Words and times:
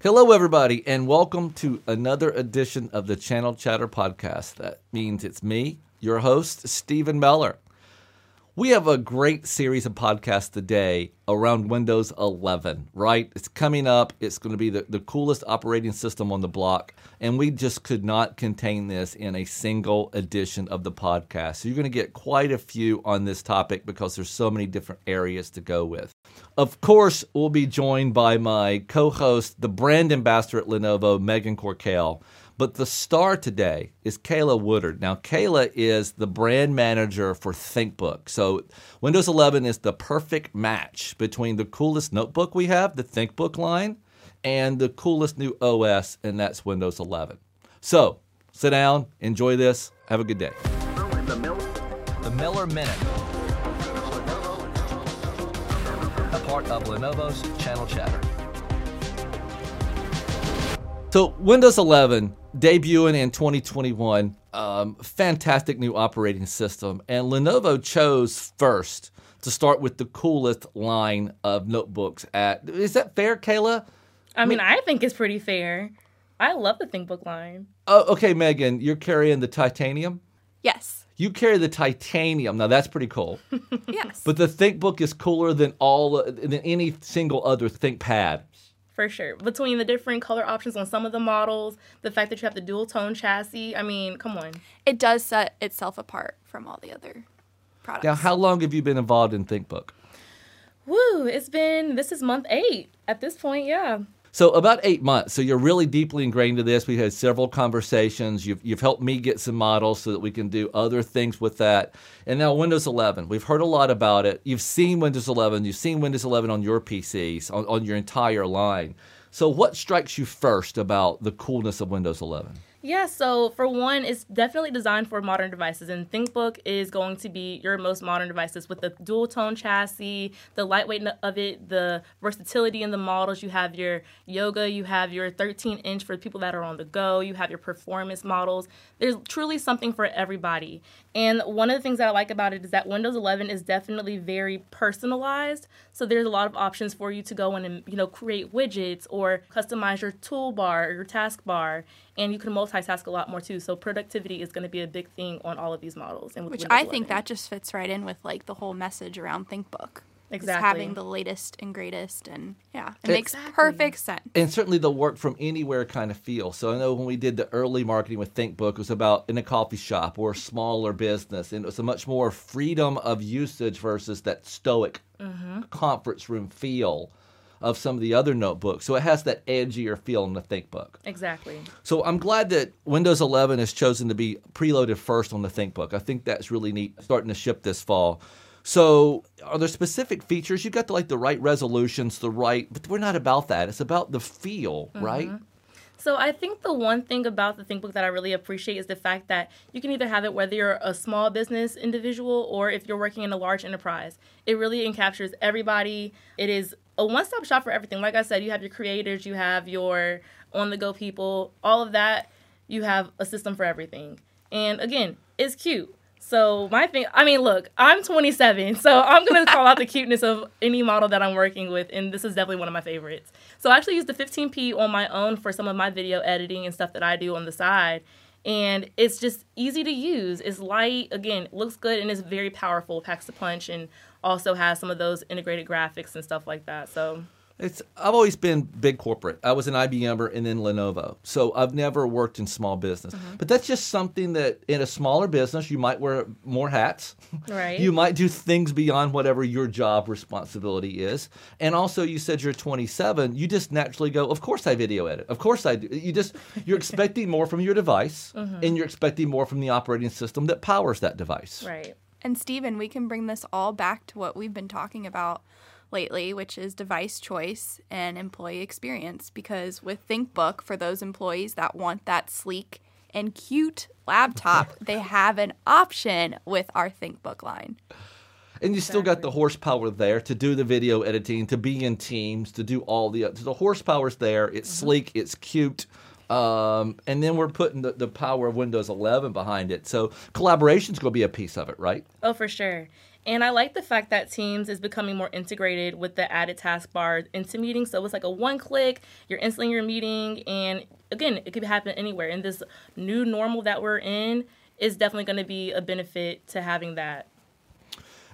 Hello, 0.00 0.30
everybody, 0.30 0.86
and 0.86 1.08
welcome 1.08 1.52
to 1.54 1.82
another 1.88 2.30
edition 2.30 2.88
of 2.92 3.08
the 3.08 3.16
Channel 3.16 3.56
Chatter 3.56 3.88
podcast. 3.88 4.54
That 4.54 4.80
means 4.92 5.24
it's 5.24 5.42
me, 5.42 5.80
your 5.98 6.20
host, 6.20 6.68
Stephen 6.68 7.18
Meller. 7.18 7.58
We 8.54 8.68
have 8.68 8.86
a 8.86 8.96
great 8.96 9.44
series 9.44 9.86
of 9.86 9.96
podcasts 9.96 10.52
today 10.52 11.10
around 11.26 11.68
Windows 11.68 12.12
11, 12.16 12.90
right? 12.94 13.32
It's 13.34 13.48
coming 13.48 13.88
up. 13.88 14.12
It's 14.20 14.38
going 14.38 14.52
to 14.52 14.56
be 14.56 14.70
the, 14.70 14.86
the 14.88 15.00
coolest 15.00 15.42
operating 15.48 15.90
system 15.90 16.30
on 16.30 16.42
the 16.42 16.48
block. 16.48 16.94
And 17.20 17.36
we 17.36 17.50
just 17.50 17.82
could 17.82 18.04
not 18.04 18.36
contain 18.36 18.86
this 18.86 19.16
in 19.16 19.34
a 19.34 19.44
single 19.44 20.10
edition 20.12 20.68
of 20.68 20.84
the 20.84 20.92
podcast. 20.92 21.56
So 21.56 21.68
you're 21.68 21.76
going 21.76 21.84
to 21.84 21.88
get 21.88 22.12
quite 22.12 22.52
a 22.52 22.58
few 22.58 23.02
on 23.04 23.24
this 23.24 23.42
topic 23.42 23.84
because 23.84 24.14
there's 24.14 24.30
so 24.30 24.48
many 24.48 24.66
different 24.66 25.00
areas 25.08 25.50
to 25.50 25.60
go 25.60 25.84
with. 25.84 26.12
Of 26.58 26.80
course, 26.80 27.24
we'll 27.34 27.50
be 27.50 27.66
joined 27.66 28.14
by 28.14 28.36
my 28.36 28.82
co 28.88 29.10
host, 29.10 29.60
the 29.60 29.68
brand 29.68 30.10
ambassador 30.10 30.58
at 30.58 30.66
Lenovo, 30.66 31.20
Megan 31.20 31.56
Corkale. 31.56 32.20
But 32.56 32.74
the 32.74 32.84
star 32.84 33.36
today 33.36 33.92
is 34.02 34.18
Kayla 34.18 34.60
Woodard. 34.60 35.00
Now, 35.00 35.14
Kayla 35.14 35.70
is 35.76 36.12
the 36.12 36.26
brand 36.26 36.74
manager 36.74 37.36
for 37.36 37.52
ThinkBook. 37.52 38.28
So, 38.28 38.64
Windows 39.00 39.28
11 39.28 39.66
is 39.66 39.78
the 39.78 39.92
perfect 39.92 40.52
match 40.52 41.16
between 41.16 41.54
the 41.54 41.64
coolest 41.64 42.12
notebook 42.12 42.56
we 42.56 42.66
have, 42.66 42.96
the 42.96 43.04
ThinkBook 43.04 43.56
line, 43.56 43.98
and 44.42 44.80
the 44.80 44.88
coolest 44.88 45.38
new 45.38 45.56
OS, 45.60 46.18
and 46.24 46.40
that's 46.40 46.64
Windows 46.64 46.98
11. 46.98 47.38
So, 47.80 48.18
sit 48.50 48.70
down, 48.70 49.06
enjoy 49.20 49.54
this, 49.54 49.92
have 50.06 50.18
a 50.18 50.24
good 50.24 50.38
day. 50.38 50.50
The 52.24 52.32
Miller 52.36 52.66
Minute. 52.66 53.27
Part 56.48 56.70
of 56.70 56.82
Lenovo's 56.84 57.42
Channel 57.62 57.86
Chatter. 57.86 58.20
So, 61.10 61.34
Windows 61.38 61.76
11 61.76 62.34
debuting 62.56 63.16
in 63.16 63.30
2021, 63.30 64.34
um, 64.54 64.94
fantastic 64.96 65.78
new 65.78 65.94
operating 65.94 66.46
system. 66.46 67.02
And 67.06 67.30
Lenovo 67.30 67.82
chose 67.82 68.54
first 68.56 69.10
to 69.42 69.50
start 69.50 69.82
with 69.82 69.98
the 69.98 70.06
coolest 70.06 70.64
line 70.74 71.34
of 71.44 71.68
notebooks. 71.68 72.24
At 72.32 72.66
is 72.68 72.94
that 72.94 73.14
fair, 73.14 73.36
Kayla? 73.36 73.86
I 74.34 74.46
mean, 74.46 74.60
I 74.60 74.80
think 74.86 75.02
it's 75.02 75.14
pretty 75.14 75.38
fair. 75.38 75.90
I 76.40 76.54
love 76.54 76.78
the 76.78 76.86
ThinkBook 76.86 77.26
line. 77.26 77.66
Oh, 77.86 78.12
okay, 78.12 78.32
Megan, 78.32 78.80
you're 78.80 78.96
carrying 78.96 79.40
the 79.40 79.48
titanium. 79.48 80.20
Yes. 80.62 80.97
You 81.18 81.30
carry 81.30 81.58
the 81.58 81.68
titanium. 81.68 82.56
Now 82.56 82.68
that's 82.68 82.88
pretty 82.88 83.08
cool. 83.08 83.38
Yes. 83.88 84.22
but 84.24 84.36
the 84.36 84.46
ThinkBook 84.46 85.00
is 85.00 85.12
cooler 85.12 85.52
than 85.52 85.72
all 85.80 86.22
than 86.22 86.54
any 86.54 86.94
single 87.00 87.44
other 87.44 87.68
ThinkPad. 87.68 88.42
For 88.94 89.08
sure. 89.08 89.36
Between 89.36 89.78
the 89.78 89.84
different 89.84 90.22
color 90.22 90.44
options 90.46 90.76
on 90.76 90.86
some 90.86 91.04
of 91.06 91.12
the 91.12 91.20
models, 91.20 91.76
the 92.02 92.10
fact 92.10 92.30
that 92.30 92.40
you 92.42 92.46
have 92.46 92.54
the 92.54 92.60
dual 92.60 92.86
tone 92.86 93.14
chassis, 93.14 93.74
I 93.76 93.82
mean, 93.82 94.16
come 94.16 94.36
on. 94.38 94.52
it 94.86 94.98
does 94.98 95.24
set 95.24 95.56
itself 95.60 95.98
apart 95.98 96.36
from 96.44 96.66
all 96.66 96.78
the 96.82 96.92
other 96.92 97.24
products. 97.82 98.04
Now, 98.04 98.14
how 98.14 98.34
long 98.34 98.60
have 98.60 98.72
you 98.74 98.82
been 98.82 98.96
involved 98.98 99.34
in 99.34 99.44
ThinkBook? 99.44 99.90
Woo, 100.86 101.26
it's 101.26 101.48
been, 101.48 101.96
this 101.96 102.10
is 102.12 102.22
month 102.22 102.46
eight 102.50 102.94
at 103.06 103.20
this 103.20 103.36
point, 103.36 103.66
yeah. 103.66 103.98
So 104.38 104.50
about 104.50 104.78
eight 104.84 105.02
months. 105.02 105.34
So 105.34 105.42
you're 105.42 105.58
really 105.58 105.84
deeply 105.84 106.22
ingrained 106.22 106.60
in 106.60 106.64
this. 106.64 106.86
We've 106.86 106.96
had 106.96 107.12
several 107.12 107.48
conversations. 107.48 108.46
You've 108.46 108.64
you've 108.64 108.80
helped 108.80 109.02
me 109.02 109.18
get 109.18 109.40
some 109.40 109.56
models 109.56 110.00
so 110.00 110.12
that 110.12 110.20
we 110.20 110.30
can 110.30 110.48
do 110.48 110.70
other 110.72 111.02
things 111.02 111.40
with 111.40 111.58
that. 111.58 111.96
And 112.24 112.38
now 112.38 112.54
Windows 112.54 112.86
11. 112.86 113.28
We've 113.28 113.42
heard 113.42 113.62
a 113.62 113.66
lot 113.66 113.90
about 113.90 114.26
it. 114.26 114.40
You've 114.44 114.62
seen 114.62 115.00
Windows 115.00 115.26
11. 115.26 115.64
You've 115.64 115.74
seen 115.74 115.98
Windows 115.98 116.24
11 116.24 116.50
on 116.50 116.62
your 116.62 116.80
PCs 116.80 117.52
on, 117.52 117.66
on 117.66 117.84
your 117.84 117.96
entire 117.96 118.46
line. 118.46 118.94
So 119.32 119.48
what 119.48 119.74
strikes 119.74 120.16
you 120.16 120.24
first 120.24 120.78
about 120.78 121.20
the 121.20 121.32
coolness 121.32 121.80
of 121.80 121.90
Windows 121.90 122.20
11? 122.20 122.52
Yeah, 122.88 123.04
so 123.04 123.50
for 123.50 123.68
one, 123.68 124.06
it's 124.06 124.24
definitely 124.24 124.70
designed 124.70 125.08
for 125.08 125.20
modern 125.20 125.50
devices, 125.50 125.90
and 125.90 126.10
ThinkBook 126.10 126.58
is 126.64 126.90
going 126.90 127.16
to 127.18 127.28
be 127.28 127.60
your 127.62 127.76
most 127.76 128.00
modern 128.00 128.28
devices 128.28 128.66
with 128.66 128.80
the 128.80 128.94
dual 129.04 129.26
tone 129.26 129.54
chassis, 129.54 130.32
the 130.54 130.64
lightweight 130.64 131.06
of 131.22 131.36
it, 131.36 131.68
the 131.68 132.02
versatility 132.22 132.82
in 132.82 132.90
the 132.90 132.96
models. 132.96 133.42
You 133.42 133.50
have 133.50 133.74
your 133.74 134.04
yoga, 134.24 134.70
you 134.70 134.84
have 134.84 135.12
your 135.12 135.30
13 135.30 135.80
inch 135.80 136.02
for 136.02 136.16
people 136.16 136.40
that 136.40 136.54
are 136.54 136.62
on 136.62 136.78
the 136.78 136.86
go, 136.86 137.20
you 137.20 137.34
have 137.34 137.50
your 137.50 137.58
performance 137.58 138.24
models. 138.24 138.68
There's 139.00 139.16
truly 139.28 139.58
something 139.58 139.92
for 139.92 140.06
everybody. 140.06 140.80
And 141.14 141.42
one 141.44 141.68
of 141.68 141.76
the 141.76 141.82
things 141.82 141.98
that 141.98 142.08
I 142.08 142.12
like 142.12 142.30
about 142.30 142.54
it 142.54 142.64
is 142.64 142.70
that 142.70 142.86
Windows 142.86 143.16
11 143.16 143.50
is 143.50 143.60
definitely 143.60 144.16
very 144.16 144.64
personalized. 144.70 145.68
So 145.92 146.06
there's 146.06 146.24
a 146.24 146.30
lot 146.30 146.46
of 146.46 146.56
options 146.56 146.94
for 146.94 147.12
you 147.12 147.22
to 147.24 147.34
go 147.34 147.54
in 147.56 147.66
and 147.66 147.82
you 147.86 147.96
know 147.96 148.06
create 148.06 148.54
widgets 148.54 149.06
or 149.10 149.42
customize 149.54 150.00
your 150.00 150.12
toolbar 150.12 150.88
or 150.88 150.92
your 150.92 151.04
taskbar, 151.04 151.84
and 152.18 152.32
you 152.32 152.38
can 152.38 152.52
multitask 152.52 153.06
a 153.06 153.10
lot 153.10 153.30
more 153.30 153.40
too. 153.40 153.60
So 153.60 153.76
productivity 153.76 154.42
is 154.42 154.52
going 154.52 154.64
to 154.64 154.68
be 154.68 154.80
a 154.82 154.86
big 154.86 155.08
thing 155.10 155.40
on 155.44 155.56
all 155.58 155.72
of 155.72 155.80
these 155.80 155.96
models. 155.96 156.32
And 156.36 156.44
with 156.44 156.52
Which 156.52 156.60
Windows 156.62 156.76
I 156.76 156.82
think 156.82 157.06
11. 157.06 157.08
that 157.08 157.26
just 157.26 157.48
fits 157.48 157.72
right 157.72 157.88
in 157.88 158.04
with 158.04 158.18
like 158.24 158.46
the 158.46 158.54
whole 158.54 158.74
message 158.74 159.16
around 159.18 159.48
ThinkBook. 159.48 160.02
It's 160.30 160.42
Exactly. 160.42 160.68
having 160.68 160.92
the 160.92 161.04
latest 161.04 161.56
and 161.58 161.72
greatest, 161.72 162.28
and 162.28 162.56
yeah, 162.74 162.92
it 163.02 163.08
makes 163.08 163.32
Exactly. 163.32 163.52
perfect 163.54 163.98
sense. 163.98 164.20
and 164.34 164.52
certainly 164.52 164.76
the 164.76 164.90
work 164.90 165.16
from 165.16 165.36
anywhere 165.40 165.86
kind 165.86 166.10
of 166.10 166.18
feel. 166.18 166.52
So 166.52 166.70
I 166.74 166.76
know 166.76 166.92
when 166.92 167.06
we 167.06 167.16
did 167.16 167.38
the 167.38 167.48
early 167.50 167.82
marketing 167.82 168.18
with 168.18 168.34
ThinkBook, 168.34 168.72
it 168.72 168.78
was 168.78 168.90
about 168.90 169.24
in 169.28 169.38
a 169.38 169.42
coffee 169.42 169.78
shop 169.78 170.18
or 170.18 170.32
a 170.32 170.36
smaller 170.36 170.92
business, 170.92 171.50
and 171.50 171.64
it 171.64 171.66
was 171.66 171.78
a 171.78 171.82
much 171.82 172.06
more 172.06 172.30
freedom 172.30 172.98
of 172.98 173.22
usage 173.22 173.78
versus 173.78 174.20
that 174.22 174.44
stoic 174.44 175.00
mm-hmm. 175.18 175.62
conference 175.70 176.28
room 176.28 176.48
feel 176.48 177.10
of 177.60 177.78
some 177.78 177.96
of 177.96 178.00
the 178.00 178.14
other 178.14 178.34
notebooks. 178.34 178.84
So 178.84 178.94
it 178.94 179.02
has 179.02 179.24
that 179.24 179.44
edgier 179.46 179.98
feel 179.98 180.24
in 180.24 180.34
the 180.34 180.42
ThinkBook. 180.42 180.96
exactly. 181.04 181.60
So 181.82 182.04
I'm 182.04 182.18
glad 182.18 182.50
that 182.50 182.72
Windows 182.84 183.20
11 183.20 183.58
has 183.58 183.72
chosen 183.72 184.08
to 184.08 184.14
be 184.14 184.38
preloaded 184.52 184.96
first 184.96 185.32
on 185.32 185.42
the 185.42 185.48
ThinkBook. 185.48 185.94
I 185.94 185.98
think 185.98 186.24
that's 186.24 186.50
really 186.50 186.72
neat, 186.72 186.94
starting 187.02 187.28
to 187.28 187.34
ship 187.34 187.62
this 187.62 187.82
fall. 187.82 188.20
So, 188.64 189.24
are 189.44 189.56
there 189.56 189.68
specific 189.68 190.22
features? 190.22 190.62
You've 190.62 190.74
got 190.74 190.88
the, 190.88 190.92
like 190.92 191.08
the 191.08 191.16
right 191.16 191.40
resolutions, 191.40 192.18
the 192.18 192.30
right, 192.30 192.70
but 192.70 192.86
we're 192.86 192.98
not 192.98 193.16
about 193.16 193.48
that. 193.48 193.70
It's 193.70 193.80
about 193.80 194.12
the 194.12 194.20
feel, 194.20 194.88
mm-hmm. 194.88 195.04
right? 195.04 195.30
So 196.00 196.16
I 196.16 196.30
think 196.30 196.62
the 196.62 196.72
one 196.72 197.02
thing 197.02 197.26
about 197.26 197.56
the 197.56 197.64
ThinkBook 197.64 197.92
that 197.92 198.04
I 198.04 198.06
really 198.06 198.32
appreciate 198.32 198.76
is 198.76 198.86
the 198.86 198.96
fact 198.96 199.28
that 199.28 199.50
you 199.72 199.80
can 199.80 199.90
either 199.90 200.06
have 200.06 200.24
it 200.24 200.32
whether 200.32 200.54
you're 200.54 200.78
a 200.80 200.94
small 200.94 201.28
business 201.28 201.76
individual 201.76 202.46
or 202.50 202.70
if 202.70 202.86
you're 202.86 202.96
working 202.96 203.24
in 203.24 203.32
a 203.32 203.36
large 203.36 203.64
enterprise. 203.64 204.16
It 204.46 204.58
really 204.58 204.90
encaptures 204.90 205.32
everybody. 205.42 206.14
It 206.36 206.50
is 206.50 206.76
a 206.98 207.06
one-stop 207.06 207.44
shop 207.44 207.64
for 207.64 207.70
everything. 207.70 208.00
Like 208.00 208.14
I 208.14 208.22
said, 208.22 208.42
you 208.42 208.50
have 208.50 208.60
your 208.60 208.70
creators, 208.70 209.24
you 209.24 209.34
have 209.34 209.68
your 209.68 210.20
on-the-go 210.52 210.92
people, 210.92 211.52
all 211.62 211.80
of 211.80 211.92
that. 211.92 212.30
You 212.66 212.82
have 212.82 213.10
a 213.18 213.24
system 213.24 213.54
for 213.54 213.64
everything. 213.64 214.20
And 214.52 214.80
again, 214.80 215.16
it's 215.38 215.54
cute. 215.54 215.94
So 216.20 216.68
my 216.70 216.86
thing, 216.86 217.06
I 217.14 217.24
mean, 217.24 217.40
look, 217.40 217.70
I'm 217.78 218.02
27, 218.02 218.74
so 218.74 219.00
I'm 219.00 219.24
gonna 219.24 219.46
call 219.46 219.66
out 219.66 219.78
the 219.78 219.86
cuteness 219.94 220.22
of 220.22 220.50
any 220.60 220.82
model 220.82 221.08
that 221.08 221.22
I'm 221.22 221.34
working 221.34 221.70
with, 221.70 221.88
and 221.92 222.12
this 222.12 222.24
is 222.24 222.34
definitely 222.34 222.56
one 222.56 222.68
of 222.68 222.74
my 222.74 222.80
favorites. 222.80 223.32
So 223.58 223.70
I 223.70 223.76
actually 223.76 223.94
use 223.94 224.04
the 224.04 224.14
15p 224.14 224.76
on 224.76 224.90
my 224.90 225.08
own 225.08 225.36
for 225.36 225.52
some 225.52 225.68
of 225.68 225.76
my 225.76 225.90
video 225.90 226.20
editing 226.20 226.66
and 226.66 226.74
stuff 226.74 226.92
that 226.92 227.02
I 227.02 227.16
do 227.16 227.34
on 227.36 227.46
the 227.46 227.52
side, 227.52 228.02
and 228.44 228.90
it's 228.96 229.18
just 229.18 229.44
easy 229.56 229.84
to 229.84 229.90
use. 229.90 230.40
It's 230.40 230.58
light, 230.58 231.08
again, 231.12 231.48
looks 231.52 231.76
good, 231.76 231.98
and 231.98 232.10
it's 232.10 232.20
very 232.20 232.50
powerful, 232.50 233.00
packs 233.00 233.28
a 233.28 233.32
punch, 233.32 233.68
and 233.68 233.88
also 234.22 234.54
has 234.54 234.78
some 234.78 234.90
of 234.90 234.98
those 234.98 235.22
integrated 235.28 235.66
graphics 235.66 236.14
and 236.14 236.24
stuff 236.24 236.46
like 236.46 236.66
that. 236.66 236.88
So 236.88 237.24
It's 237.58 237.82
I've 237.96 238.14
always 238.14 238.36
been 238.36 238.62
big 238.62 238.98
corporate. 238.98 239.40
I 239.42 239.52
was 239.52 239.66
an 239.66 239.74
IBMer 239.74 240.32
and 240.32 240.46
then 240.46 240.58
Lenovo. 240.58 241.16
So 241.24 241.52
I've 241.54 241.74
never 241.74 242.06
worked 242.06 242.38
in 242.38 242.46
small 242.46 242.76
business. 242.76 243.14
Mm-hmm. 243.14 243.36
But 243.36 243.48
that's 243.48 243.66
just 243.66 243.88
something 243.88 244.34
that 244.34 244.62
in 244.68 244.80
a 244.80 244.86
smaller 244.86 245.26
business 245.26 245.68
you 245.70 245.76
might 245.78 245.98
wear 245.98 246.26
more 246.44 246.68
hats. 246.68 247.16
Right. 247.48 247.80
You 247.88 247.92
might 247.92 248.16
do 248.16 248.28
things 248.28 248.72
beyond 248.72 249.12
whatever 249.12 249.42
your 249.44 249.66
job 249.66 250.08
responsibility 250.08 251.00
is. 251.00 251.28
And 251.60 251.74
also 251.74 252.02
you 252.02 252.18
said 252.18 252.42
you're 252.42 252.52
27, 252.52 253.34
you 253.34 253.46
just 253.46 253.72
naturally 253.72 254.10
go, 254.10 254.26
"Of 254.26 254.40
course 254.40 254.66
I 254.66 254.74
video 254.74 255.06
edit. 255.06 255.26
Of 255.28 255.38
course 255.38 255.64
I 255.64 255.76
do." 255.76 255.88
You 255.96 256.12
just 256.12 256.36
you're 256.64 256.76
expecting 256.76 257.28
more 257.28 257.46
from 257.46 257.60
your 257.60 257.74
device 257.74 258.32
mm-hmm. 258.36 258.60
and 258.62 258.76
you're 258.76 258.86
expecting 258.86 259.28
more 259.28 259.46
from 259.46 259.60
the 259.60 259.70
operating 259.70 260.10
system 260.10 260.46
that 260.46 260.60
powers 260.60 261.00
that 261.00 261.16
device. 261.16 261.64
right. 261.64 261.94
And 262.28 262.36
Steven, 262.36 262.76
we 262.76 262.88
can 262.88 263.08
bring 263.08 263.26
this 263.26 263.46
all 263.54 263.72
back 263.72 264.06
to 264.08 264.18
what 264.18 264.36
we've 264.36 264.52
been 264.52 264.68
talking 264.68 265.06
about 265.06 265.40
lately, 265.90 266.34
which 266.34 266.58
is 266.58 266.74
device 266.74 267.20
choice 267.20 267.80
and 267.90 268.18
employee 268.18 268.60
experience. 268.60 269.30
Because 269.30 269.82
with 269.82 270.06
ThinkBook, 270.06 270.60
for 270.60 270.76
those 270.76 271.00
employees 271.00 271.54
that 271.54 271.74
want 271.74 272.04
that 272.04 272.28
sleek 272.28 272.82
and 273.14 273.34
cute 273.34 273.88
laptop, 274.06 274.78
they 274.82 274.98
have 274.98 275.38
an 275.38 275.54
option 275.66 276.36
with 276.44 276.70
our 276.74 276.90
ThinkBook 276.90 277.42
line. 277.42 277.76
And 278.60 278.74
you 278.74 278.82
still 278.82 279.00
got 279.00 279.22
the 279.22 279.30
horsepower 279.30 279.88
there 279.88 280.20
to 280.20 280.34
do 280.34 280.54
the 280.54 280.64
video 280.64 281.00
editing, 281.00 281.46
to 281.46 281.56
be 281.56 281.82
in 281.82 281.96
teams, 281.96 282.52
to 282.52 282.62
do 282.62 282.80
all 282.80 283.08
the 283.08 283.28
the 283.28 283.54
horsepower's 283.54 284.16
there. 284.16 284.48
It's 284.48 284.68
mm-hmm. 284.68 284.86
sleek, 284.86 285.12
it's 285.14 285.34
cute. 285.34 285.86
Um, 286.30 286.96
and 287.06 287.22
then 287.22 287.36
we're 287.36 287.48
putting 287.48 287.82
the, 287.82 287.92
the 287.92 288.08
power 288.08 288.48
of 288.48 288.54
Windows 288.54 288.88
11 288.88 289.32
behind 289.32 289.72
it. 289.72 289.86
So 289.86 290.12
collaboration's 290.34 290.98
going 290.98 291.10
to 291.10 291.14
be 291.14 291.22
a 291.22 291.28
piece 291.28 291.56
of 291.56 291.68
it, 291.68 291.78
right? 291.78 292.04
Oh, 292.22 292.34
for 292.34 292.48
sure. 292.48 292.88
And 293.26 293.44
I 293.44 293.50
like 293.50 293.74
the 293.74 293.82
fact 293.82 294.10
that 294.10 294.30
Teams 294.30 294.68
is 294.68 294.80
becoming 294.80 295.16
more 295.16 295.28
integrated 295.32 295.94
with 295.94 296.16
the 296.16 296.30
added 296.32 296.56
taskbar 296.56 297.26
into 297.34 297.58
meetings. 297.58 297.90
So 297.90 298.02
it's 298.04 298.14
like 298.14 298.24
a 298.24 298.30
one 298.30 298.58
click, 298.58 299.02
you're 299.28 299.38
instantly 299.38 299.66
in 299.66 299.72
your 299.72 299.82
meeting. 299.82 300.42
And 300.44 300.86
again, 301.10 301.40
it 301.44 301.52
could 301.52 301.64
happen 301.64 301.92
anywhere. 301.92 302.28
And 302.28 302.42
this 302.42 302.62
new 302.96 303.24
normal 303.24 303.62
that 303.62 303.82
we're 303.82 303.98
in 303.98 304.44
is 304.78 304.96
definitely 304.96 305.24
going 305.24 305.36
to 305.38 305.44
be 305.44 305.72
a 305.72 305.82
benefit 305.82 306.46
to 306.48 306.62
having 306.62 306.94
that. 306.94 307.26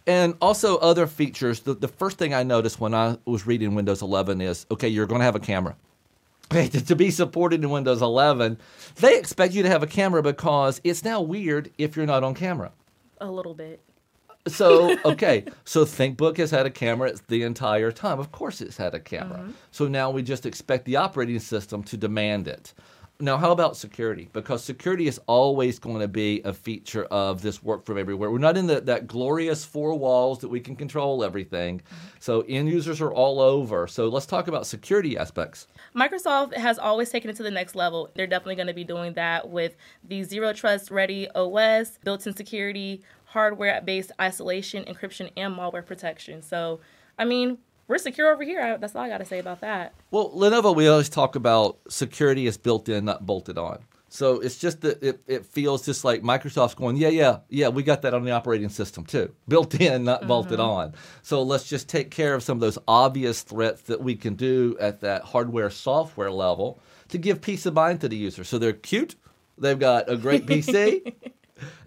And 0.06 0.34
also 0.40 0.76
other 0.78 1.06
features. 1.06 1.60
The, 1.60 1.74
the 1.74 1.88
first 1.88 2.18
thing 2.18 2.34
I 2.34 2.42
noticed 2.42 2.78
when 2.78 2.94
I 2.94 3.16
was 3.24 3.46
reading 3.46 3.74
Windows 3.74 4.02
11 4.02 4.40
is 4.42 4.66
okay, 4.70 4.88
you're 4.88 5.06
going 5.06 5.20
to 5.20 5.24
have 5.24 5.34
a 5.34 5.40
camera. 5.40 5.76
To, 6.50 6.68
to 6.68 6.94
be 6.94 7.10
supported 7.10 7.64
in 7.64 7.70
Windows 7.70 8.02
11, 8.02 8.58
they 8.96 9.18
expect 9.18 9.54
you 9.54 9.62
to 9.62 9.68
have 9.68 9.82
a 9.82 9.88
camera 9.88 10.22
because 10.22 10.80
it's 10.84 11.02
now 11.02 11.20
weird 11.20 11.70
if 11.78 11.96
you're 11.96 12.06
not 12.06 12.22
on 12.22 12.34
camera. 12.34 12.72
A 13.20 13.30
little 13.30 13.54
bit. 13.54 13.80
So, 14.46 14.96
okay, 15.04 15.44
so 15.64 15.84
ThinkBook 15.84 16.36
has 16.36 16.50
had 16.50 16.66
a 16.66 16.70
camera 16.70 17.12
the 17.28 17.42
entire 17.42 17.90
time. 17.90 18.20
Of 18.20 18.30
course, 18.30 18.60
it's 18.60 18.76
had 18.76 18.94
a 18.94 19.00
camera. 19.00 19.40
Uh-huh. 19.40 19.52
So 19.70 19.88
now 19.88 20.10
we 20.10 20.22
just 20.22 20.46
expect 20.46 20.84
the 20.84 20.96
operating 20.96 21.40
system 21.40 21.82
to 21.84 21.96
demand 21.96 22.46
it. 22.46 22.74
Now, 23.20 23.36
how 23.36 23.52
about 23.52 23.76
security? 23.76 24.28
Because 24.32 24.64
security 24.64 25.06
is 25.06 25.20
always 25.26 25.78
going 25.78 26.00
to 26.00 26.08
be 26.08 26.42
a 26.44 26.52
feature 26.52 27.04
of 27.04 27.42
this 27.42 27.62
work 27.62 27.86
from 27.86 27.96
everywhere. 27.96 28.28
We're 28.28 28.38
not 28.38 28.56
in 28.56 28.66
the, 28.66 28.80
that 28.80 29.06
glorious 29.06 29.64
four 29.64 29.94
walls 29.94 30.40
that 30.40 30.48
we 30.48 30.58
can 30.58 30.74
control 30.74 31.22
everything. 31.22 31.78
Mm-hmm. 31.78 32.06
So 32.18 32.40
end 32.48 32.68
users 32.68 33.00
are 33.00 33.12
all 33.12 33.40
over. 33.40 33.86
So 33.86 34.08
let's 34.08 34.26
talk 34.26 34.48
about 34.48 34.66
security 34.66 35.16
aspects. 35.16 35.68
Microsoft 35.94 36.56
has 36.56 36.76
always 36.76 37.08
taken 37.10 37.30
it 37.30 37.36
to 37.36 37.44
the 37.44 37.52
next 37.52 37.76
level. 37.76 38.10
They're 38.16 38.26
definitely 38.26 38.56
going 38.56 38.66
to 38.66 38.74
be 38.74 38.84
doing 38.84 39.12
that 39.12 39.48
with 39.48 39.76
the 40.02 40.24
Zero 40.24 40.52
Trust 40.52 40.90
Ready 40.90 41.28
OS, 41.36 41.98
built 42.02 42.26
in 42.26 42.34
security, 42.34 43.04
hardware 43.26 43.80
based 43.80 44.10
isolation, 44.20 44.84
encryption, 44.84 45.30
and 45.36 45.56
malware 45.56 45.86
protection. 45.86 46.42
So, 46.42 46.80
I 47.16 47.24
mean, 47.24 47.58
we're 47.88 47.98
secure 47.98 48.32
over 48.32 48.42
here. 48.42 48.60
I- 48.60 48.76
That's 48.76 48.94
all 48.94 49.02
I 49.02 49.08
got 49.08 49.18
to 49.18 49.24
say 49.24 49.38
about 49.38 49.60
that. 49.60 49.94
Well, 50.10 50.30
Lenovo, 50.30 50.74
we 50.74 50.88
always 50.88 51.08
talk 51.08 51.36
about 51.36 51.78
security 51.88 52.46
is 52.46 52.56
built 52.56 52.88
in, 52.88 53.04
not 53.04 53.26
bolted 53.26 53.58
on. 53.58 53.78
So 54.14 54.38
it's 54.38 54.58
just 54.58 54.82
that 54.82 55.02
it, 55.02 55.20
it 55.26 55.44
feels 55.44 55.84
just 55.84 56.04
like 56.04 56.22
Microsoft's 56.22 56.76
going, 56.76 56.96
yeah, 56.96 57.08
yeah, 57.08 57.38
yeah, 57.48 57.66
we 57.66 57.82
got 57.82 58.02
that 58.02 58.14
on 58.14 58.22
the 58.22 58.30
operating 58.30 58.68
system 58.68 59.04
too. 59.04 59.34
Built 59.48 59.74
in, 59.74 60.04
not 60.04 60.28
bolted 60.28 60.60
mm-hmm. 60.60 60.70
on. 60.70 60.94
So 61.22 61.42
let's 61.42 61.68
just 61.68 61.88
take 61.88 62.12
care 62.12 62.32
of 62.34 62.44
some 62.44 62.58
of 62.58 62.60
those 62.60 62.78
obvious 62.86 63.42
threats 63.42 63.82
that 63.82 64.00
we 64.00 64.14
can 64.14 64.36
do 64.36 64.76
at 64.78 65.00
that 65.00 65.22
hardware 65.22 65.68
software 65.68 66.30
level 66.30 66.80
to 67.08 67.18
give 67.18 67.40
peace 67.40 67.66
of 67.66 67.74
mind 67.74 68.02
to 68.02 68.08
the 68.08 68.16
user. 68.16 68.44
So 68.44 68.56
they're 68.56 68.72
cute, 68.72 69.16
they've 69.58 69.76
got 69.76 70.08
a 70.08 70.16
great 70.16 70.46
PC, 70.46 71.12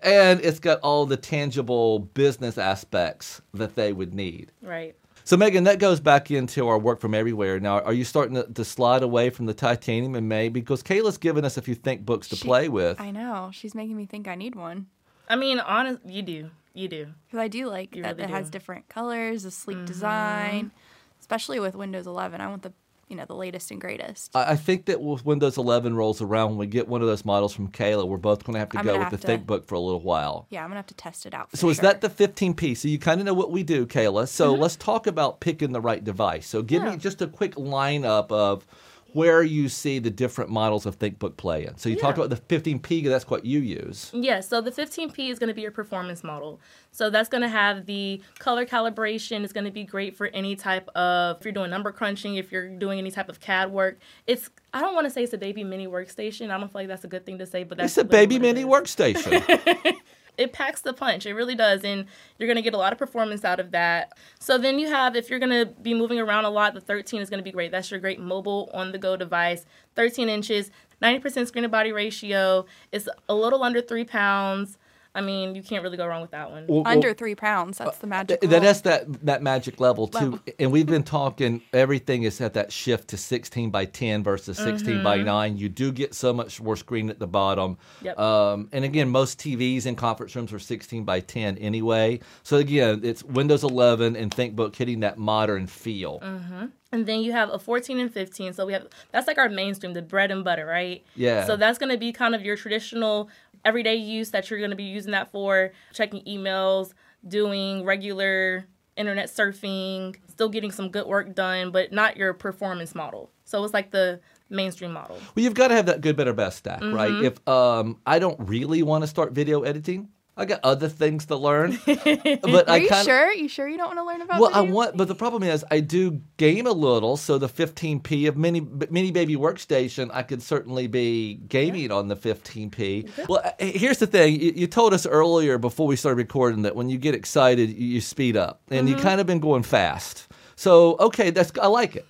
and 0.04 0.42
it's 0.42 0.60
got 0.60 0.82
all 0.82 1.06
the 1.06 1.16
tangible 1.16 2.00
business 2.00 2.58
aspects 2.58 3.42
that 3.54 3.76
they 3.76 3.94
would 3.94 4.14
need. 4.14 4.52
Right. 4.62 4.98
So, 5.28 5.36
Megan, 5.36 5.66
that 5.66 5.80
goes 5.80 6.00
back 6.00 6.32
into 6.32 6.70
our 6.70 6.80
work 6.80 7.02
from 7.02 7.14
everywhere. 7.14 7.60
Now, 7.60 7.82
are 7.82 7.92
you 7.92 8.06
starting 8.06 8.36
to, 8.36 8.44
to 8.54 8.64
slide 8.64 9.04
away 9.04 9.30
from 9.30 9.46
the 9.46 9.54
titanium 9.54 10.16
in 10.16 10.30
May? 10.30 10.48
Because 10.48 10.82
Kayla's 10.82 11.18
given 11.18 11.44
us 11.44 11.58
a 11.58 11.62
few 11.62 11.76
ThinkBooks 11.76 12.30
to 12.30 12.38
She- 12.38 12.46
play 12.48 12.70
with. 12.70 12.98
I 13.02 13.12
know. 13.12 13.50
She's 13.52 13.76
making 13.76 13.98
me 13.98 14.06
think 14.06 14.30
I 14.30 14.36
need 14.36 14.56
one. 14.56 14.88
I 15.28 15.36
mean, 15.36 15.60
honest, 15.60 16.00
you 16.06 16.22
do. 16.22 16.50
You 16.74 16.88
do. 16.88 17.08
Because 17.26 17.40
I 17.40 17.50
do 17.50 17.68
like 17.68 17.94
You 17.94 18.04
that 18.04 18.16
really 18.16 18.24
it 18.24 18.30
has 18.30 18.46
do. 18.46 18.46
Mm-hmm. 18.46 18.52
different 18.52 18.88
colors, 18.88 19.44
a 19.44 19.52
sleek 19.52 19.86
design, 19.86 20.72
especially 21.20 21.60
with 21.60 21.76
Windows 21.76 22.08
11. 22.08 22.40
I 22.40 22.48
want 22.48 22.62
the 22.62 22.72
you 23.08 23.16
know 23.16 23.26
the 23.26 23.36
latest 23.36 23.72
and 23.72 23.80
greatest. 23.80 24.36
I 24.36 24.52
I 24.52 24.56
think 24.56 24.86
that 24.86 25.02
with 25.02 25.26
Windows 25.26 25.58
11 25.58 25.96
rolls 25.96 26.22
around, 26.22 26.50
when 26.52 26.58
we 26.60 26.68
get 26.68 26.88
one 26.88 27.02
of 27.02 27.08
those 27.08 27.24
models 27.26 27.54
from 27.54 27.70
Kayla, 27.70 28.08
we're 28.08 28.18
both 28.18 28.44
going 28.44 28.54
to 28.56 28.60
have 28.60 28.70
to 28.70 28.80
I'm 28.80 28.86
go 28.86 28.98
with 29.00 29.10
the 29.10 29.18
to- 29.18 29.28
ThinkBook 29.38 29.66
for 29.66 29.76
a 29.76 29.80
little 29.80 30.02
while. 30.02 30.48
yeah, 30.50 30.62
I'm 30.64 30.70
gonna 30.70 30.78
have 30.80 30.88
to 30.88 30.94
test 30.94 31.26
it 31.26 31.34
out. 31.34 31.56
So 31.56 31.70
is 31.70 31.80
that 31.80 32.02
the 32.02 32.10
15p? 32.10 32.76
So 32.78 32.88
you 32.88 33.00
kind 33.00 33.20
of 33.22 33.26
know 33.26 33.34
what 33.34 33.52
we 33.52 33.64
do, 33.64 33.86
Kayla. 33.86 34.28
So 34.28 34.54
let's 34.54 34.76
talk 34.76 35.08
about 35.08 35.40
picking 35.40 35.72
the 35.72 35.82
right 35.82 36.04
device. 36.04 36.48
So 36.48 36.62
give 36.62 36.78
Mm-hmm. 36.82 36.88
Yeah. 36.88 36.94
me 36.96 37.00
just 37.00 37.22
a 37.22 37.28
quick 37.28 37.56
lineup 37.56 38.32
of 38.32 38.66
where 39.14 39.42
you 39.44 39.70
see 39.70 40.00
the 40.00 40.10
different 40.10 40.50
models 40.50 40.86
of 40.86 41.00
ThinkBook 41.00 41.38
play 41.38 41.66
in. 41.66 41.78
So 41.78 41.90
you 41.90 41.96
talked 41.96 42.18
about 42.18 42.30
the 42.30 42.36
15P, 42.36 43.06
that's 43.06 43.30
what 43.30 43.46
you 43.46 43.60
use. 43.60 44.12
Yeah, 44.14 44.42
so 44.42 44.62
the 44.62 44.72
15P 44.72 45.30
is 45.30 45.40
going 45.40 45.48
to 45.48 45.54
be 45.54 45.62
your 45.62 45.72
performance 45.72 46.24
model. 46.24 46.60
So 46.92 47.10
that's 47.10 47.30
going 47.30 47.42
to 47.42 47.50
have 47.50 47.86
the 47.86 48.22
color 48.40 48.66
calibration. 48.66 49.44
It's 49.44 49.54
going 49.54 49.66
to 49.66 49.72
be 49.72 49.84
great 49.84 50.16
for 50.16 50.28
any 50.28 50.56
type 50.56 50.88
of, 50.90 51.38
if 51.38 51.46
you're 51.46 51.52
doing 51.54 51.70
number 51.70 51.92
crunching, 51.92 52.36
if 52.36 52.52
you're 52.52 52.70
doing 52.70 53.00
any 53.00 53.12
type 53.12 53.30
of 53.30 53.40
CAD 53.40 53.72
work. 53.72 53.98
It's, 54.26 54.50
I 54.74 54.82
don't 54.82 54.94
want 54.94 55.06
to 55.06 55.12
say 55.12 55.24
it's 55.24 55.34
a 55.34 55.38
baby 55.38 55.64
mini 55.64 55.88
workstation. 55.88 56.52
I 56.52 56.58
don't 56.60 56.72
feel 56.72 56.82
like 56.82 56.88
that's 56.88 57.04
a 57.04 57.08
good 57.08 57.26
thing 57.26 57.38
to 57.40 57.46
say, 57.46 57.64
but 57.64 57.78
that's 57.78 57.98
It's 57.98 58.06
a 58.06 58.10
baby 58.10 58.40
mini 58.40 58.66
workstation. 58.66 59.44
it 60.38 60.54
packs 60.54 60.82
the 60.82 60.94
punch. 60.94 61.26
It 61.26 61.34
really 61.34 61.56
does. 61.56 61.84
And 61.84 62.06
you're 62.38 62.48
going 62.48 62.58
to 62.58 62.62
get 62.62 62.74
a 62.74 62.78
lot 62.78 62.94
of 62.94 63.00
performance 63.00 63.44
out 63.44 63.60
of 63.60 63.72
that. 63.72 64.18
So 64.40 64.58
then 64.58 64.80
you 64.80 64.88
have, 64.88 65.16
if 65.16 65.30
you're 65.30 65.40
going 65.40 65.52
to 65.52 65.66
be 65.82 65.94
moving 65.94 66.20
around 66.20 66.46
a 66.46 66.50
lot, 66.50 66.74
the 66.74 66.82
13 66.82 67.22
is 67.22 67.30
going 67.30 67.40
to 67.40 67.44
be 67.44 67.52
great. 67.52 67.72
That's 67.72 67.90
your 67.92 68.00
great 68.00 68.20
mobile 68.20 68.70
on 68.74 68.92
the 68.92 68.98
go 68.98 69.18
device. 69.18 69.66
13 69.96 70.30
inches, 70.30 70.72
90% 71.02 71.48
screen 71.48 71.64
to 71.64 71.70
body 71.70 71.92
ratio. 71.92 72.66
It's 72.92 73.10
a 73.28 73.36
little 73.36 73.64
under 73.64 73.82
three 73.82 74.06
pounds. 74.06 74.78
I 75.18 75.22
mean, 75.22 75.56
you 75.56 75.64
can't 75.64 75.84
really 75.84 75.98
go 75.98 76.06
wrong 76.06 76.22
with 76.22 76.30
that 76.30 76.52
one. 76.52 76.68
Well, 76.68 76.84
well, 76.84 76.94
under 76.94 77.12
three 77.12 77.34
pounds? 77.34 77.80
That's 77.80 77.98
uh, 77.98 78.02
the 78.02 78.08
magic. 78.08 78.40
Th- 78.40 78.52
that 78.52 78.62
level. 78.62 78.82
that 78.84 79.26
that 79.26 79.42
magic 79.42 79.80
level 79.80 80.08
too, 80.08 80.20
Level. 80.20 80.40
and 80.60 80.72
we've 80.72 80.86
been 80.86 81.02
talking. 81.02 81.64
Everything 81.74 82.22
is 82.22 82.40
at 82.40 82.54
that 82.54 82.72
shift 82.72 83.08
to 83.10 83.18
16 83.18 83.72
by 83.72 83.86
10 83.86 84.24
versus 84.24 84.58
16 84.58 85.02
by 85.02 85.18
mm-hmm. 85.18 85.26
9. 85.26 85.58
You 85.58 85.70
do 85.70 85.92
get 85.92 86.14
so 86.14 86.32
much 86.34 86.62
more 86.62 86.76
screen 86.76 87.10
at 87.10 87.18
the 87.18 87.26
bottom. 87.26 87.80
Yep. 88.04 88.20
Um, 88.20 88.70
and 88.72 88.86
again, 88.86 89.10
most 89.10 89.40
TVs 89.40 89.88
in 89.88 89.96
conference 89.96 90.36
rooms 90.36 90.54
are 90.54 90.60
16 90.60 91.04
by 91.04 91.20
10 91.20 91.58
anyway. 91.58 92.20
So 92.44 92.58
again, 92.58 93.02
it's 93.04 93.24
Windows 93.24 93.64
11 93.64 94.16
and 94.16 94.30
ThinkBook 94.30 94.76
hitting 94.76 95.00
that 95.00 95.18
modern 95.18 95.66
feel. 95.66 96.20
Mm-hmm. 96.20 96.66
And 96.92 97.06
then 97.06 97.22
you 97.22 97.32
have 97.34 97.50
a 97.50 97.60
14 97.60 98.00
and 98.00 98.12
15. 98.12 98.54
So 98.54 98.66
we 98.66 98.74
have 98.74 98.88
that's 99.12 99.28
like 99.28 99.38
our 99.38 99.50
mainstream, 99.50 99.94
the 99.94 100.02
bread 100.02 100.32
and 100.32 100.44
butter, 100.44 100.66
right? 100.66 101.04
Yeah. 101.16 101.46
So 101.46 101.56
that's 101.58 101.78
going 101.78 101.92
to 101.92 101.98
be 101.98 102.12
kind 102.14 102.34
of 102.34 102.42
your 102.42 102.56
traditional 102.56 103.30
everyday 103.66 103.96
use 103.96 104.32
that 104.32 104.50
you're 104.50 104.60
going 104.60 104.70
to 104.72 104.76
be 104.78 104.84
using 104.84 105.12
that 105.12 105.32
for 105.32 105.72
checking 105.94 106.24
emails, 106.26 106.94
doing 107.28 107.84
regular 107.84 108.66
internet 108.96 109.28
surfing, 109.28 110.16
still 110.30 110.50
getting 110.50 110.72
some 110.72 110.90
good 110.90 111.06
work 111.06 111.36
done, 111.36 111.72
but 111.72 111.92
not 111.92 112.18
your 112.18 112.34
performance 112.34 112.96
model. 112.96 113.30
So 113.46 113.64
it's 113.64 113.74
like 113.74 113.92
the 113.92 114.20
mainstream 114.50 114.94
model. 114.94 115.18
Well, 115.36 115.44
you've 115.44 115.54
got 115.54 115.68
to 115.68 115.76
have 115.76 115.86
that 115.88 116.02
good, 116.02 116.16
better, 116.16 116.34
best 116.34 116.58
stack, 116.60 116.82
Mm-hmm. 116.82 116.96
right? 116.96 117.24
If 117.26 117.48
um, 117.48 118.00
I 118.06 118.20
don't 118.20 118.40
really 118.40 118.82
want 118.84 119.04
to 119.04 119.08
start 119.08 119.34
video 119.34 119.62
editing, 119.64 120.10
I 120.38 120.46
got 120.46 120.60
other 120.64 120.88
things 120.88 121.26
to 121.26 121.36
learn. 121.36 121.80
but 121.86 122.70
Are 122.70 122.74
I 122.74 122.78
you 122.78 122.90
kind 122.90 123.06
sure? 123.06 123.34
You 123.34 123.48
sure 123.50 123.68
you 123.68 123.76
don't 123.76 123.96
want 123.96 124.00
to 124.00 124.04
learn 124.04 124.22
about? 124.22 124.40
Well, 124.40 124.52
I 124.54 124.62
want, 124.62 124.96
but 124.96 125.08
the 125.08 125.16
problem 125.16 125.42
is, 125.42 125.66
I 125.72 125.80
do 125.80 126.22
game 126.38 126.68
a 126.68 126.72
little. 126.72 127.18
So 127.18 127.40
the 127.40 127.50
15p 127.50 128.28
of 128.28 128.38
mini 128.38 128.62
mini 128.62 129.12
baby 129.12 129.36
workstation, 129.36 130.12
I 130.14 130.22
could 130.22 130.44
certainly 130.44 130.86
be 130.86 131.36
gaming 131.36 131.92
on 131.92 132.08
the 132.08 132.16
15p. 132.16 133.28
Well, 133.28 133.42
uh, 133.44 133.52
here's 133.60 133.98
the 133.98 134.08
thing: 134.08 134.40
you, 134.40 134.54
you 134.56 134.68
told 134.68 134.94
us 134.94 135.08
earlier 135.08 135.58
before 135.58 135.88
we 135.88 135.96
started 135.96 136.18
recording 136.18 136.62
that 136.62 136.76
when 136.76 136.90
you 136.90 137.00
get 137.00 137.16
excited, 137.16 137.70
you, 137.70 137.88
you 137.88 138.02
speed 138.02 138.38
up, 138.38 138.62
and 138.70 138.88
you 138.88 138.96
kind 138.96 139.20
of 139.20 139.26
been 139.26 139.40
going 139.40 139.64
fast. 139.64 140.28
So 140.58 140.98
okay, 141.00 141.30
that's 141.30 141.52
I 141.62 141.68
like 141.68 141.96
it. 141.96 142.08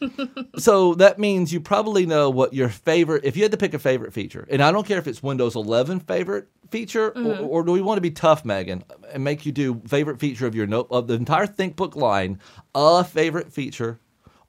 so 0.57 0.95
that 0.95 1.19
means 1.19 1.51
you 1.51 1.59
probably 1.59 2.05
know 2.05 2.29
what 2.29 2.53
your 2.53 2.69
favorite. 2.69 3.25
If 3.25 3.35
you 3.35 3.43
had 3.43 3.51
to 3.51 3.57
pick 3.57 3.73
a 3.73 3.79
favorite 3.79 4.13
feature, 4.13 4.47
and 4.49 4.63
I 4.63 4.71
don't 4.71 4.87
care 4.87 4.97
if 4.97 5.05
it's 5.05 5.21
Windows 5.21 5.57
11 5.57 5.99
favorite 5.99 6.47
feature, 6.71 7.09
or, 7.09 7.11
mm-hmm. 7.11 7.45
or 7.45 7.63
do 7.63 7.73
we 7.73 7.81
want 7.81 7.97
to 7.97 8.01
be 8.01 8.09
tough, 8.09 8.45
Megan, 8.45 8.85
and 9.11 9.21
make 9.21 9.45
you 9.45 9.51
do 9.51 9.81
favorite 9.85 10.21
feature 10.21 10.47
of 10.47 10.55
your 10.55 10.65
note 10.65 10.87
of 10.89 11.07
the 11.07 11.15
entire 11.15 11.45
ThinkBook 11.45 11.97
line, 11.97 12.39
a 12.73 13.03
favorite 13.03 13.51
feature, 13.51 13.99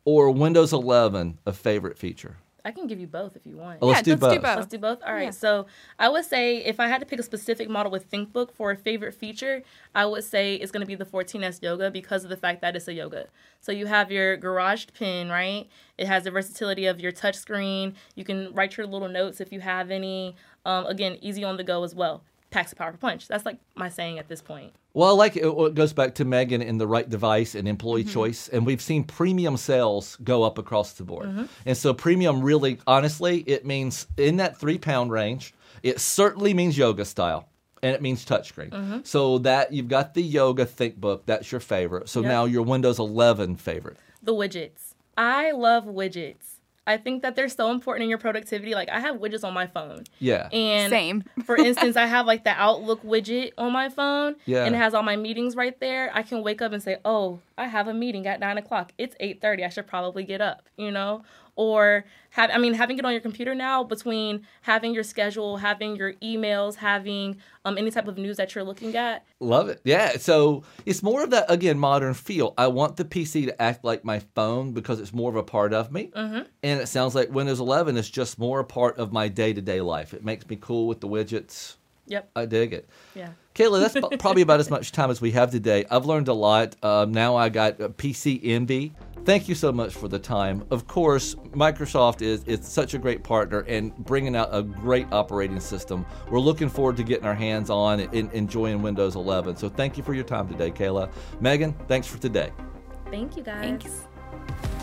or 0.04 0.30
Windows 0.30 0.72
11 0.72 1.40
a 1.44 1.52
favorite 1.52 1.98
feature? 1.98 2.36
I 2.68 2.70
can 2.70 2.86
give 2.86 3.00
you 3.00 3.06
both 3.06 3.34
if 3.34 3.46
you 3.46 3.56
want. 3.56 3.78
Oh, 3.80 3.86
let's 3.86 4.02
do 4.02 4.10
let's 4.10 4.20
do 4.20 4.28
both. 4.28 4.42
both. 4.42 4.56
Let's 4.56 4.66
do 4.66 4.78
both. 4.78 5.02
All 5.02 5.14
right. 5.14 5.24
Yeah. 5.24 5.30
So 5.30 5.66
I 5.98 6.10
would 6.10 6.26
say 6.26 6.58
if 6.58 6.78
I 6.78 6.86
had 6.86 7.00
to 7.00 7.06
pick 7.06 7.18
a 7.18 7.22
specific 7.22 7.70
model 7.70 7.90
with 7.90 8.10
ThinkBook 8.10 8.52
for 8.52 8.70
a 8.70 8.76
favorite 8.76 9.14
feature, 9.14 9.62
I 9.94 10.04
would 10.04 10.22
say 10.22 10.56
it's 10.56 10.70
going 10.70 10.82
to 10.82 10.86
be 10.86 10.94
the 10.94 11.06
14S 11.06 11.62
Yoga 11.62 11.90
because 11.90 12.24
of 12.24 12.30
the 12.30 12.36
fact 12.36 12.60
that 12.60 12.76
it's 12.76 12.86
a 12.86 12.92
yoga. 12.92 13.28
So 13.62 13.72
you 13.72 13.86
have 13.86 14.12
your 14.12 14.36
garage 14.36 14.84
pin, 14.92 15.30
right? 15.30 15.66
It 15.96 16.06
has 16.06 16.24
the 16.24 16.30
versatility 16.30 16.84
of 16.84 17.00
your 17.00 17.10
touch 17.10 17.36
screen. 17.36 17.94
You 18.14 18.24
can 18.24 18.52
write 18.52 18.76
your 18.76 18.86
little 18.86 19.08
notes 19.08 19.40
if 19.40 19.50
you 19.50 19.60
have 19.60 19.90
any. 19.90 20.36
Um, 20.66 20.84
again, 20.84 21.16
easy 21.22 21.44
on 21.44 21.56
the 21.56 21.64
go 21.64 21.84
as 21.84 21.94
well. 21.94 22.22
Packs 22.50 22.72
a 22.72 22.76
powerful 22.76 22.98
punch. 22.98 23.28
That's 23.28 23.44
like 23.44 23.58
my 23.76 23.88
saying 23.90 24.18
at 24.18 24.28
this 24.28 24.40
point. 24.40 24.72
Well, 24.94 25.16
like 25.16 25.36
it. 25.36 25.44
It 25.44 25.74
goes 25.74 25.92
back 25.92 26.14
to 26.16 26.24
Megan 26.24 26.62
in 26.62 26.78
the 26.78 26.86
right 26.86 27.08
device 27.08 27.54
and 27.54 27.68
employee 27.68 28.04
mm-hmm. 28.04 28.12
choice. 28.12 28.48
And 28.48 28.64
we've 28.64 28.80
seen 28.80 29.04
premium 29.04 29.56
sales 29.56 30.16
go 30.24 30.42
up 30.42 30.56
across 30.56 30.94
the 30.94 31.04
board. 31.04 31.28
Mm-hmm. 31.28 31.44
And 31.66 31.76
so, 31.76 31.92
premium 31.92 32.40
really, 32.42 32.78
honestly, 32.86 33.40
it 33.40 33.66
means 33.66 34.06
in 34.16 34.36
that 34.36 34.58
three 34.58 34.78
pound 34.78 35.10
range, 35.12 35.54
it 35.82 36.00
certainly 36.00 36.54
means 36.54 36.78
yoga 36.78 37.04
style. 37.04 37.48
And 37.82 37.94
it 37.94 38.02
means 38.02 38.24
touchscreen. 38.24 38.70
Mm-hmm. 38.70 38.98
So 39.04 39.38
that 39.38 39.72
you've 39.72 39.88
got 39.88 40.14
the 40.14 40.22
yoga 40.22 40.66
ThinkBook, 40.66 41.26
that's 41.26 41.52
your 41.52 41.60
favorite. 41.60 42.08
So 42.08 42.20
Yep. 42.20 42.28
now 42.28 42.44
your 42.44 42.62
Windows 42.62 42.98
11 42.98 43.56
favorite. 43.56 43.98
The 44.20 44.34
widgets. 44.34 44.94
I 45.16 45.52
love 45.52 45.84
widgets. 45.84 46.57
I 46.88 46.96
think 46.96 47.22
that 47.22 47.36
they're 47.36 47.48
so 47.48 47.70
important 47.70 48.02
in 48.04 48.08
your 48.08 48.18
productivity. 48.18 48.74
Like 48.74 48.88
I 48.88 48.98
have 49.00 49.16
widgets 49.16 49.44
on 49.44 49.54
my 49.54 49.66
phone. 49.66 50.04
Yeah. 50.18 50.48
And 50.52 50.90
Same. 50.90 51.22
for 51.44 51.56
instance, 51.56 51.96
I 51.96 52.06
have 52.14 52.26
like 52.26 52.42
the 52.44 52.50
Outlook 52.50 53.02
widget 53.04 53.52
on 53.58 53.72
my 53.72 53.88
phone, 53.90 54.34
Yeah. 54.46 54.64
and 54.64 54.74
it 54.74 54.78
has 54.78 54.94
all 54.94 55.02
my 55.02 55.16
meetings 55.16 55.54
right 55.54 55.78
there. 55.78 56.10
I 56.14 56.22
can 56.22 56.42
wake 56.42 56.60
up 56.62 56.72
and 56.72 56.82
say, 56.82 56.96
"Oh, 57.04 57.38
I 57.56 57.66
have 57.66 57.86
a 57.86 57.94
meeting 57.94 58.26
at 58.26 58.40
nine 58.40 58.58
o'clock. 58.58 58.92
It's 58.98 59.14
eight 59.20 59.40
thirty. 59.40 59.64
I 59.64 59.68
should 59.68 59.86
probably 59.86 60.24
get 60.24 60.40
up." 60.40 60.62
You 60.76 60.90
know, 60.90 61.22
or 61.58 62.04
have 62.30 62.50
I 62.52 62.58
mean 62.58 62.72
having 62.72 62.98
it 62.98 63.04
on 63.04 63.10
your 63.10 63.20
computer 63.20 63.52
now 63.52 63.82
between 63.82 64.46
having 64.62 64.94
your 64.94 65.02
schedule, 65.02 65.56
having 65.56 65.96
your 65.96 66.12
emails, 66.14 66.76
having 66.76 67.38
um, 67.64 67.76
any 67.76 67.90
type 67.90 68.06
of 68.06 68.16
news 68.16 68.36
that 68.36 68.54
you're 68.54 68.62
looking 68.62 68.96
at. 68.96 69.26
Love 69.40 69.68
it. 69.68 69.80
Yeah. 69.82 70.18
So 70.18 70.62
it's 70.86 71.02
more 71.02 71.24
of 71.24 71.30
that, 71.30 71.50
again, 71.50 71.76
modern 71.76 72.14
feel. 72.14 72.54
I 72.56 72.68
want 72.68 72.96
the 72.96 73.04
PC 73.04 73.46
to 73.46 73.60
act 73.60 73.84
like 73.84 74.04
my 74.04 74.20
phone 74.20 74.72
because 74.72 75.00
it's 75.00 75.12
more 75.12 75.30
of 75.30 75.36
a 75.36 75.42
part 75.42 75.74
of 75.74 75.90
me. 75.90 76.12
Mm-hmm. 76.14 76.42
And 76.62 76.80
it 76.80 76.86
sounds 76.86 77.16
like 77.16 77.30
Windows 77.30 77.58
11 77.58 77.96
is 77.96 78.08
just 78.08 78.38
more 78.38 78.60
a 78.60 78.64
part 78.64 78.98
of 78.98 79.12
my 79.12 79.26
day 79.26 79.52
to 79.52 79.60
day 79.60 79.80
life. 79.80 80.14
It 80.14 80.24
makes 80.24 80.48
me 80.48 80.56
cool 80.60 80.86
with 80.86 81.00
the 81.00 81.08
widgets. 81.08 81.74
Yep. 82.08 82.30
I 82.36 82.46
dig 82.46 82.72
it. 82.72 82.88
Yeah. 83.14 83.30
Kayla, 83.54 83.80
that's 83.80 84.16
probably 84.22 84.42
about 84.42 84.60
as 84.60 84.70
much 84.70 84.92
time 84.92 85.10
as 85.10 85.20
we 85.20 85.30
have 85.32 85.50
today. 85.50 85.84
I've 85.90 86.06
learned 86.06 86.28
a 86.28 86.34
lot. 86.34 86.76
Um, 86.82 87.12
now 87.12 87.36
I 87.36 87.48
got 87.48 87.80
a 87.80 87.88
PC 87.88 88.40
Envy. 88.42 88.94
Thank 89.24 89.48
you 89.48 89.54
so 89.54 89.72
much 89.72 89.94
for 89.94 90.08
the 90.08 90.18
time. 90.18 90.64
Of 90.70 90.86
course, 90.86 91.34
Microsoft 91.50 92.22
is 92.22 92.44
it's 92.46 92.68
such 92.68 92.94
a 92.94 92.98
great 92.98 93.22
partner 93.22 93.60
and 93.68 93.94
bringing 93.96 94.34
out 94.34 94.48
a 94.52 94.62
great 94.62 95.06
operating 95.12 95.60
system. 95.60 96.06
We're 96.30 96.38
looking 96.38 96.70
forward 96.70 96.96
to 96.96 97.02
getting 97.02 97.26
our 97.26 97.34
hands 97.34 97.68
on 97.68 98.00
and 98.00 98.32
enjoying 98.32 98.80
Windows 98.80 99.16
11. 99.16 99.56
So 99.56 99.68
thank 99.68 99.98
you 99.98 100.02
for 100.02 100.14
your 100.14 100.24
time 100.24 100.48
today, 100.48 100.70
Kayla. 100.70 101.10
Megan, 101.40 101.74
thanks 101.88 102.06
for 102.06 102.18
today. 102.18 102.52
Thank 103.10 103.36
you 103.36 103.42
guys. 103.42 103.62
Thanks. 103.62 104.77